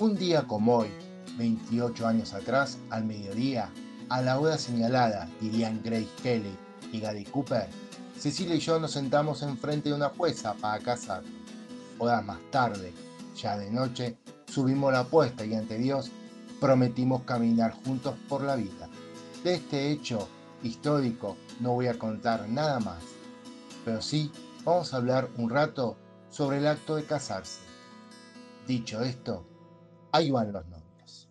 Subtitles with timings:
[0.00, 0.88] Un día como hoy,
[1.36, 3.70] 28 años atrás, al mediodía,
[4.08, 6.56] a la hora señalada, dirían Grace Kelly
[6.90, 7.68] y Gary Cooper,
[8.18, 11.30] Cecilia y yo nos sentamos enfrente de una jueza para casarnos.
[11.98, 12.94] Horas más tarde,
[13.36, 16.10] ya de noche, subimos la apuesta y ante Dios
[16.62, 18.88] prometimos caminar juntos por la vida.
[19.44, 20.30] De este hecho
[20.62, 23.02] histórico no voy a contar nada más,
[23.84, 24.32] pero sí
[24.64, 25.98] vamos a hablar un rato
[26.30, 27.60] sobre el acto de casarse.
[28.66, 29.49] Dicho esto,
[30.12, 31.28] ahí van los novios.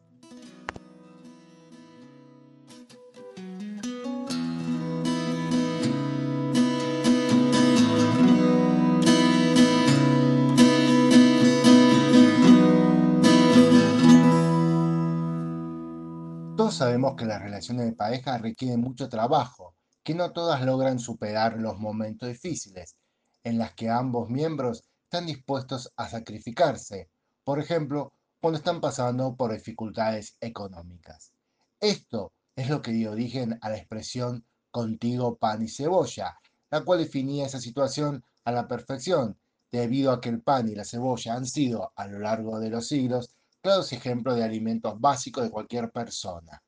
[16.55, 21.57] Todos sabemos que las relaciones de pareja requieren mucho trabajo, que no todas logran superar
[21.57, 22.95] los momentos difíciles,
[23.43, 27.09] en las que ambos miembros están dispuestos a sacrificarse,
[27.43, 31.33] por ejemplo, cuando están pasando por dificultades económicas.
[31.79, 36.39] Esto es lo que dio origen a la expresión contigo pan y cebolla,
[36.71, 39.37] la cual definía esa situación a la perfección,
[39.71, 42.87] debido a que el pan y la cebolla han sido, a lo largo de los
[42.87, 46.63] siglos, claros ejemplos de alimentos básicos de cualquier persona.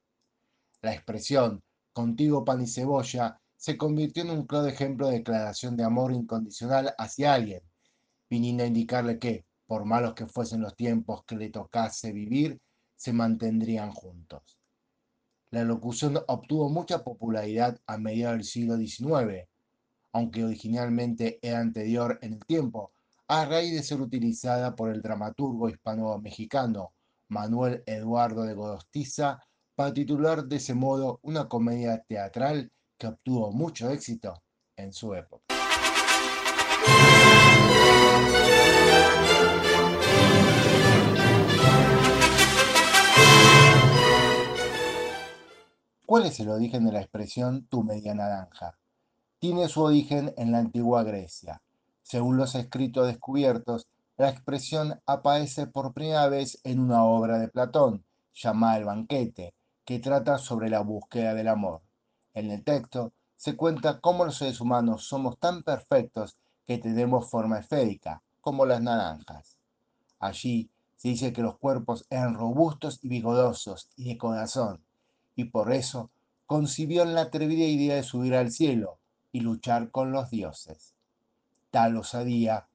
[0.81, 5.83] La expresión contigo pan y cebolla se convirtió en un claro ejemplo de declaración de
[5.83, 7.61] amor incondicional hacia alguien,
[8.29, 12.59] viniendo a indicarle que, por malos que fuesen los tiempos que le tocase vivir,
[12.97, 14.59] se mantendrían juntos.
[15.49, 19.47] La locución obtuvo mucha popularidad a mediados del siglo XIX,
[20.11, 22.91] aunque originalmente era anterior en el tiempo
[23.29, 26.91] a raíz de ser utilizada por el dramaturgo hispano-mexicano
[27.29, 29.39] Manuel Eduardo de Gorostiza
[29.73, 34.43] para titular de ese modo una comedia teatral que obtuvo mucho éxito
[34.75, 35.50] en su época.
[46.11, 48.77] ¿Cuál es el origen de la expresión tu media naranja?
[49.39, 51.61] Tiene su origen en la antigua Grecia
[52.01, 58.03] según los escritos descubiertos, la expresión aparece por primera vez en una obra de Platón,
[58.33, 59.53] llamada El banquete,
[59.85, 61.79] que trata sobre la búsqueda del amor.
[62.33, 66.35] En el texto se cuenta cómo los seres humanos somos tan perfectos
[66.67, 69.55] que tenemos forma esférica, como las naranjas.
[70.19, 74.83] Allí se dice que los cuerpos eran robustos y vigorosos y de corazón,
[75.35, 76.11] y por eso
[76.45, 78.99] concibió la atrevida idea de subir al cielo
[79.31, 80.95] y luchar con los dioses.
[81.69, 82.67] Tal osadía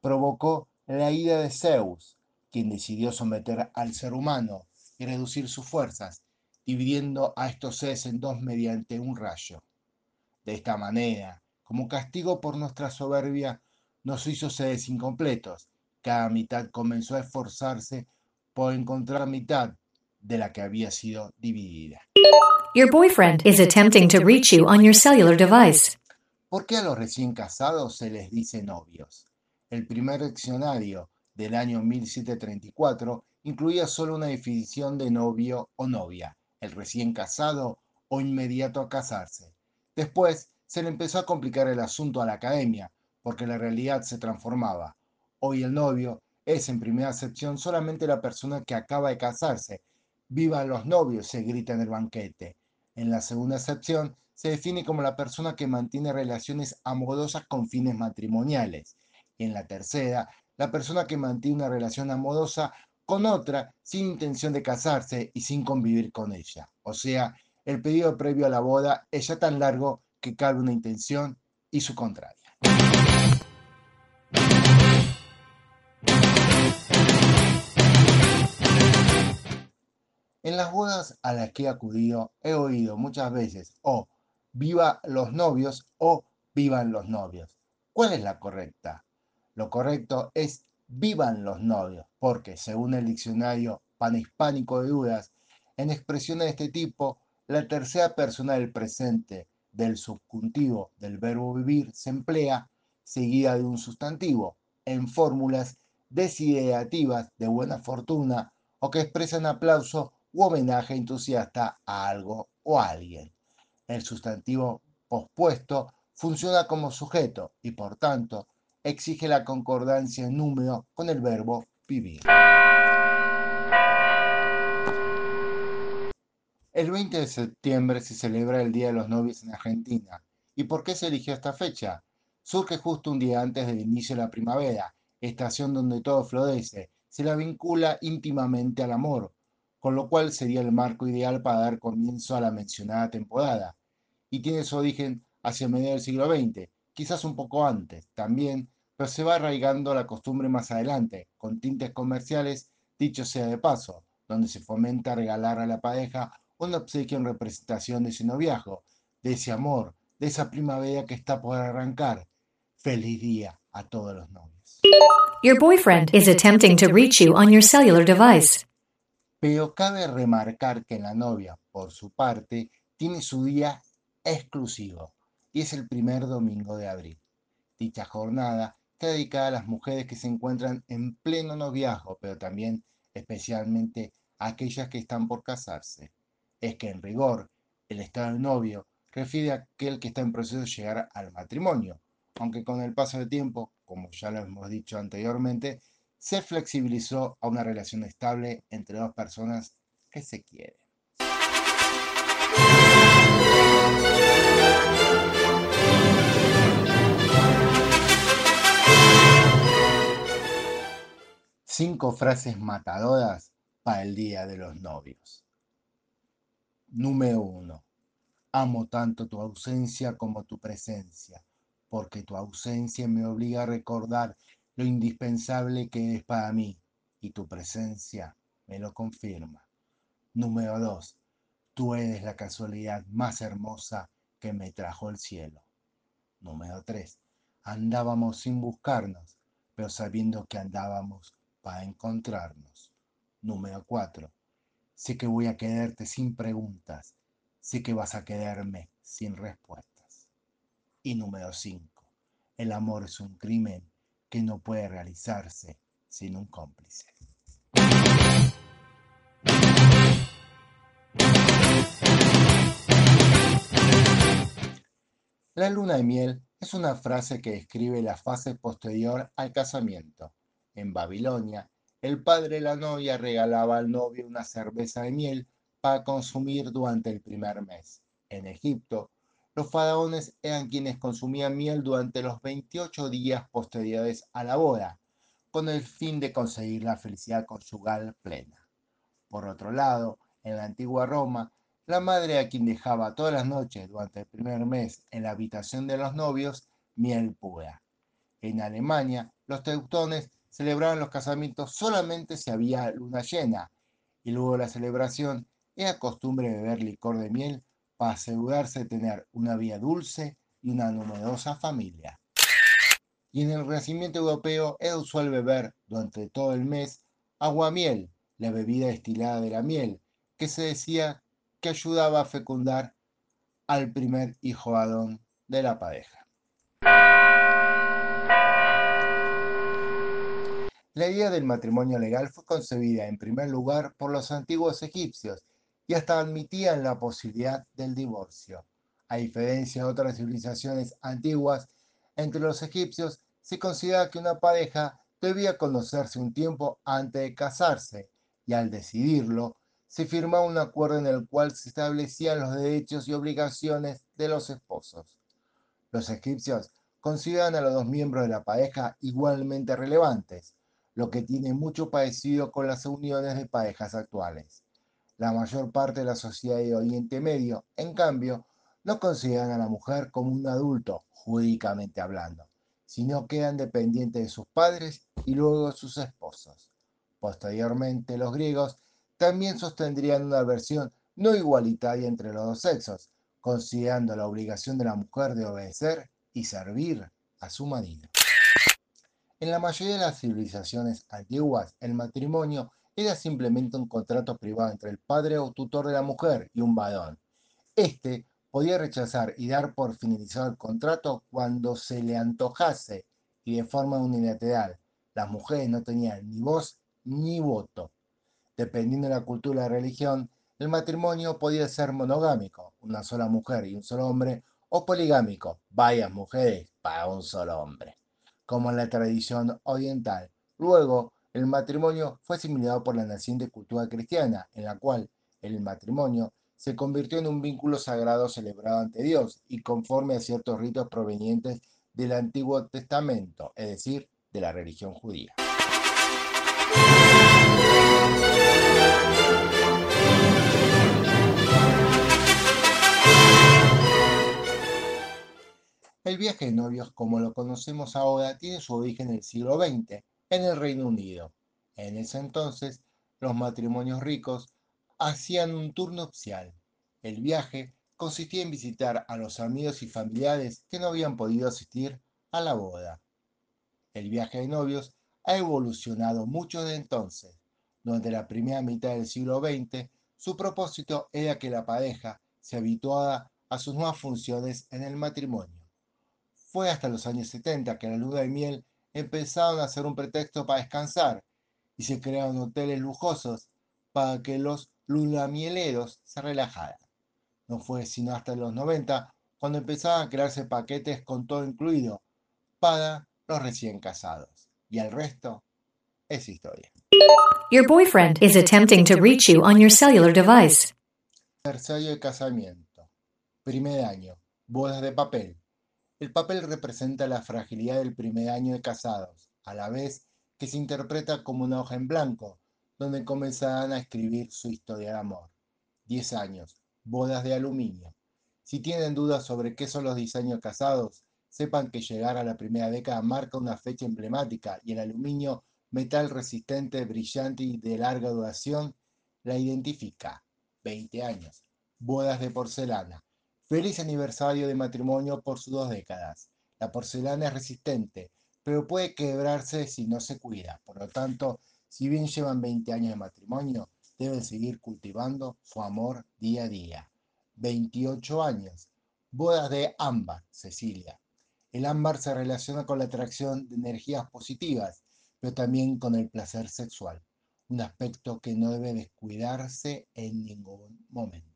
[0.00, 2.18] provocó la ira de Zeus,
[2.50, 4.66] quien decidió someter al ser humano
[4.98, 6.22] y reducir sus fuerzas,
[6.66, 9.62] dividiendo a estos seres en dos mediante un rayo.
[10.44, 13.62] De esta manera, como castigo por nuestra soberbia,
[14.04, 15.68] nos hizo seres incompletos.
[16.02, 18.06] Cada mitad comenzó a esforzarse
[18.52, 19.74] por encontrar mitad
[20.22, 22.00] de la que había sido dividida.
[22.74, 25.98] Your boyfriend is attempting to reach you on your cellular device.
[26.48, 29.26] ¿Por qué a los recién casados se les dice novios?
[29.68, 36.72] El primer diccionario del año 1734 incluía solo una definición de novio o novia, el
[36.72, 37.78] recién casado
[38.08, 39.54] o inmediato a casarse.
[39.96, 42.90] Después se le empezó a complicar el asunto a la academia,
[43.22, 44.96] porque la realidad se transformaba.
[45.40, 49.80] Hoy el novio es en primera acepción solamente la persona que acaba de casarse.
[50.34, 52.56] Vivan los novios, se grita en el banquete.
[52.94, 57.94] En la segunda acepción se define como la persona que mantiene relaciones amorosas con fines
[57.94, 58.96] matrimoniales.
[59.36, 60.26] Y en la tercera,
[60.56, 62.72] la persona que mantiene una relación amorosa
[63.04, 66.66] con otra sin intención de casarse y sin convivir con ella.
[66.82, 67.36] O sea,
[67.66, 71.38] el periodo previo a la boda es ya tan largo que cabe una intención
[71.70, 72.41] y su contraria.
[80.44, 84.08] En las bodas a las que he acudido he oído muchas veces o
[84.50, 87.56] viva los novios o vivan los novios.
[87.92, 89.04] ¿Cuál es la correcta?
[89.54, 95.32] Lo correcto es vivan los novios, porque según el diccionario panhispánico de dudas,
[95.76, 101.92] en expresiones de este tipo, la tercera persona del presente del subjuntivo del verbo vivir
[101.94, 102.68] se emplea
[103.04, 105.78] seguida de un sustantivo en fórmulas
[106.10, 112.88] desiderativas de buena fortuna o que expresan aplauso u homenaje entusiasta a algo o a
[112.88, 113.32] alguien
[113.94, 118.48] el sustantivo pospuesto funciona como sujeto y por tanto
[118.82, 122.20] exige la concordancia en número con el verbo vivir.
[126.72, 130.24] El 20 de septiembre se celebra el Día de los Novios en Argentina.
[130.54, 132.02] ¿Y por qué se eligió esta fecha?
[132.42, 137.22] Surge justo un día antes del inicio de la primavera, estación donde todo florece, se
[137.22, 139.32] la vincula íntimamente al amor,
[139.82, 143.76] con lo cual sería el marco ideal para dar comienzo a la mencionada temporada,
[144.30, 149.10] y tiene su origen hacia mediados del siglo XX, quizás un poco antes también, pero
[149.10, 154.46] se va arraigando la costumbre más adelante, con tintes comerciales, dicho sea de paso, donde
[154.46, 158.84] se fomenta regalar a la pareja un obsequio en representación de ese noviazgo,
[159.20, 162.28] de ese amor, de esa primavera que está por arrancar.
[162.76, 164.80] Feliz día a todos los novios.
[165.42, 168.64] Your boyfriend is attempting to reach you on your cellular device.
[169.42, 173.82] Pero cabe remarcar que la novia, por su parte, tiene su día
[174.22, 175.14] exclusivo
[175.52, 177.20] y es el primer domingo de abril.
[177.76, 182.84] Dicha jornada está dedicada a las mujeres que se encuentran en pleno noviazgo, pero también
[183.14, 186.12] especialmente a aquellas que están por casarse.
[186.60, 187.50] Es que en rigor,
[187.88, 192.00] el estado de novio refiere a aquel que está en proceso de llegar al matrimonio,
[192.36, 195.80] aunque con el paso del tiempo, como ya lo hemos dicho anteriormente,
[196.22, 199.74] se flexibilizó a una relación estable entre dos personas
[200.08, 200.76] que se quieren.
[211.64, 213.50] Cinco frases matadoras
[213.82, 215.44] para el Día de los Novios.
[216.86, 217.84] Número uno.
[218.52, 221.44] Amo tanto tu ausencia como tu presencia,
[221.88, 224.36] porque tu ausencia me obliga a recordar
[224.76, 226.78] lo indispensable que es para mí,
[227.20, 228.36] y tu presencia
[228.66, 229.66] me lo confirma.
[230.34, 231.16] Número dos.
[231.74, 235.62] Tú eres la casualidad más hermosa que me trajo el cielo.
[236.40, 237.18] Número tres.
[237.62, 239.38] Andábamos sin buscarnos,
[239.74, 242.92] pero sabiendo que andábamos para encontrarnos.
[243.40, 244.32] Número cuatro.
[244.94, 247.14] Sé que voy a quererte sin preguntas
[247.62, 250.28] sé que vas a quererme sin respuestas.
[251.02, 251.88] Y número 5.
[252.58, 253.88] El amor es un crimen
[254.32, 257.04] que no puede realizarse sin un cómplice.
[265.54, 270.32] La luna de miel es una frase que describe la fase posterior al casamiento.
[270.74, 271.70] En Babilonia,
[272.00, 275.48] el padre de la novia regalaba al novio una cerveza de miel
[275.82, 278.02] para consumir durante el primer mes.
[278.30, 279.11] En Egipto,
[279.54, 284.98] los faraones eran quienes consumían miel durante los 28 días posteriores a la boda,
[285.50, 288.66] con el fin de conseguir la felicidad conyugal plena.
[289.28, 291.52] Por otro lado, en la antigua Roma,
[291.86, 295.86] la madre a quien dejaba todas las noches durante el primer mes en la habitación
[295.86, 297.82] de los novios miel pura.
[298.40, 303.70] En Alemania, los teutones celebraban los casamientos solamente si había luna llena,
[304.24, 305.46] y luego la celebración
[305.76, 307.62] era costumbre beber licor de miel
[308.02, 312.18] para asegurarse de tener una vida dulce y una numerosa familia.
[313.30, 317.04] Y en el Renacimiento europeo era usual beber durante todo el mes
[317.38, 320.00] agua miel, la bebida destilada de la miel,
[320.36, 321.22] que se decía
[321.60, 322.92] que ayudaba a fecundar
[323.68, 326.26] al primer hijo Adón de la pareja.
[330.94, 335.44] La idea del matrimonio legal fue concebida en primer lugar por los antiguos egipcios
[335.92, 338.64] y hasta admitían la posibilidad del divorcio.
[339.08, 341.68] A diferencia de otras civilizaciones antiguas,
[342.16, 348.08] entre los egipcios se considera que una pareja debía conocerse un tiempo antes de casarse
[348.46, 353.12] y al decidirlo se firmaba un acuerdo en el cual se establecían los derechos y
[353.12, 355.18] obligaciones de los esposos.
[355.90, 356.70] Los egipcios
[357.00, 360.54] consideran a los dos miembros de la pareja igualmente relevantes,
[360.94, 364.61] lo que tiene mucho parecido con las uniones de parejas actuales.
[365.22, 368.44] La mayor parte de la sociedad de Oriente Medio, en cambio,
[368.82, 372.48] no consideran a la mujer como un adulto, jurídicamente hablando,
[372.86, 376.72] sino quedan dependientes de sus padres y luego de sus esposos.
[377.20, 378.78] Posteriormente, los griegos
[379.16, 384.96] también sostendrían una versión no igualitaria entre los dos sexos, considerando la obligación de la
[384.96, 388.08] mujer de obedecer y servir a su marido.
[389.38, 394.90] En la mayoría de las civilizaciones antiguas, el matrimonio era simplemente un contrato privado entre
[394.90, 397.18] el padre o tutor de la mujer y un varón.
[397.74, 403.06] Este podía rechazar y dar por finalizado el contrato cuando se le antojase
[403.44, 404.78] y de forma unilateral.
[405.14, 407.92] Las mujeres no tenían ni voz ni voto.
[408.56, 413.74] Dependiendo de la cultura y religión, el matrimonio podía ser monogámico, una sola mujer y
[413.74, 417.98] un solo hombre, o poligámico, varias mujeres para un solo hombre,
[418.46, 420.30] como en la tradición oriental.
[420.58, 425.08] Luego, el matrimonio fue asimilado por la naciente cultura cristiana, en la cual
[425.40, 430.60] el matrimonio se convirtió en un vínculo sagrado celebrado ante Dios y conforme a ciertos
[430.60, 431.62] ritos provenientes
[431.94, 435.32] del Antiguo Testamento, es decir, de la religión judía.
[446.04, 450.02] El viaje de novios, como lo conocemos ahora, tiene su origen en el siglo XX,
[450.32, 451.34] en el Reino Unido.
[451.76, 452.82] En ese entonces,
[453.20, 454.54] los matrimonios ricos
[454.98, 456.54] hacían un tour nupcial.
[457.02, 462.00] El viaje consistía en visitar a los amigos y familiares que no habían podido asistir
[462.30, 463.02] a la boda.
[463.92, 467.38] El viaje de novios ha evolucionado mucho desde entonces.
[467.82, 473.30] Durante la primera mitad del siglo XX, su propósito era que la pareja se habituara
[473.50, 475.60] a sus nuevas funciones en el matrimonio.
[476.34, 480.46] Fue hasta los años 70 que la luna de miel empezaron a ser un pretexto
[480.46, 481.22] para descansar
[481.76, 483.48] y se crearon hoteles lujosos
[483.92, 486.78] para que los lunamieleros se relajaran.
[487.48, 492.02] No fue sino hasta los 90 cuando empezaron a crearse paquetes con todo incluido
[492.58, 494.48] para los recién casados.
[494.68, 495.42] Y el resto
[496.08, 496.70] es historia.
[497.50, 500.72] Your boyfriend is attempting to reach you on your cellular device.
[501.44, 502.88] Aniversario de casamiento.
[503.42, 504.14] Primer año.
[504.46, 505.41] Bodas de papel.
[506.02, 510.56] El papel representa la fragilidad del primer año de casados, a la vez que se
[510.56, 512.40] interpreta como una hoja en blanco,
[512.76, 515.30] donde comenzarán a escribir su historia de amor.
[515.84, 517.94] 10 años, bodas de aluminio.
[518.42, 522.68] Si tienen dudas sobre qué son los diseños casados, sepan que llegar a la primera
[522.68, 528.74] década marca una fecha emblemática y el aluminio, metal resistente, brillante y de larga duración,
[529.22, 530.24] la identifica.
[530.64, 531.44] 20 años,
[531.78, 533.04] bodas de porcelana.
[533.52, 536.30] Feliz aniversario de matrimonio por sus dos décadas.
[536.58, 538.10] La porcelana es resistente,
[538.42, 540.62] pero puede quebrarse si no se cuida.
[540.64, 543.68] Por lo tanto, si bien llevan 20 años de matrimonio,
[543.98, 546.90] deben seguir cultivando su amor día a día.
[547.34, 548.70] 28 años.
[549.10, 550.98] Bodas de ámbar, Cecilia.
[551.52, 554.82] El ámbar se relaciona con la atracción de energías positivas,
[555.20, 557.02] pero también con el placer sexual,
[557.48, 561.31] un aspecto que no debe descuidarse en ningún momento.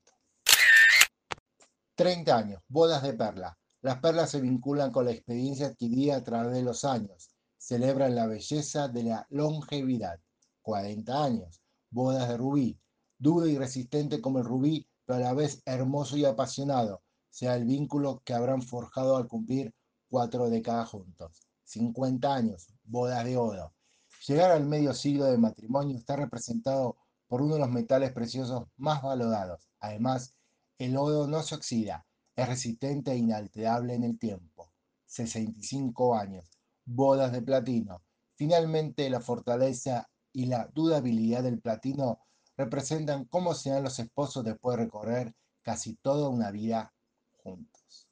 [1.97, 3.59] 30 años, bodas de perla.
[3.81, 7.31] Las perlas se vinculan con la experiencia adquirida a través de los años.
[7.57, 10.21] Celebran la belleza de la longevidad.
[10.61, 12.79] 40 años, bodas de rubí.
[13.19, 17.65] Duro y resistente como el rubí, pero a la vez hermoso y apasionado, sea el
[17.65, 19.75] vínculo que habrán forjado al cumplir
[20.11, 21.49] cuatro décadas juntos.
[21.65, 23.73] 50 años, bodas de oro.
[24.27, 29.03] Llegar al medio siglo de matrimonio está representado por uno de los metales preciosos más
[29.03, 29.67] valorados.
[29.81, 30.37] Además,
[30.79, 34.73] el oro no se oxida, es resistente e inalterable en el tiempo.
[35.07, 36.51] 65 años,
[36.85, 38.03] bodas de platino.
[38.35, 42.21] Finalmente, la fortaleza y la durabilidad del platino
[42.57, 46.93] representan cómo serán los esposos después de recorrer casi toda una vida
[47.33, 48.09] juntos.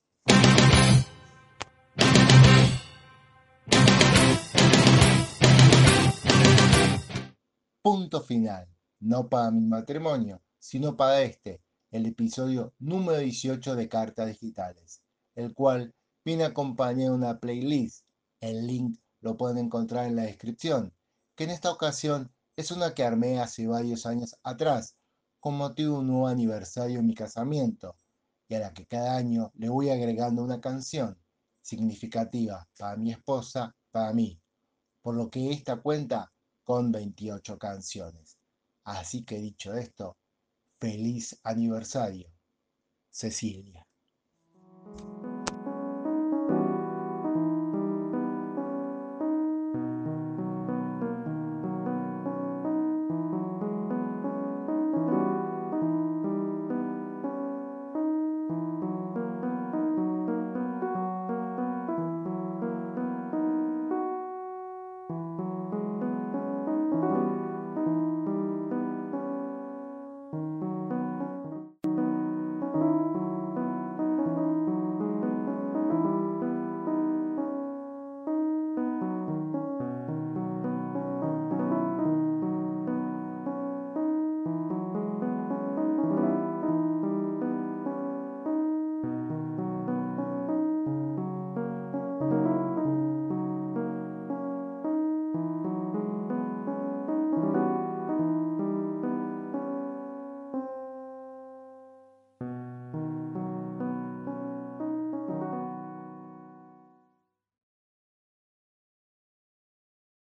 [7.82, 8.68] Punto final.
[9.00, 11.60] No para mi matrimonio, sino para este,
[11.94, 15.00] el episodio número 18 de Cartas Digitales,
[15.36, 18.04] el cual viene acompañado de una playlist.
[18.40, 20.92] El link lo pueden encontrar en la descripción,
[21.36, 24.96] que en esta ocasión es una que armé hace varios años atrás,
[25.38, 27.96] con motivo de un nuevo aniversario de mi casamiento,
[28.48, 31.16] y a la que cada año le voy agregando una canción
[31.60, 34.40] significativa para mi esposa, para mí,
[35.00, 36.32] por lo que esta cuenta
[36.64, 38.36] con 28 canciones.
[38.82, 40.16] Así que dicho esto,
[40.84, 42.30] Feliz aniversario,
[43.10, 43.86] Cecilia.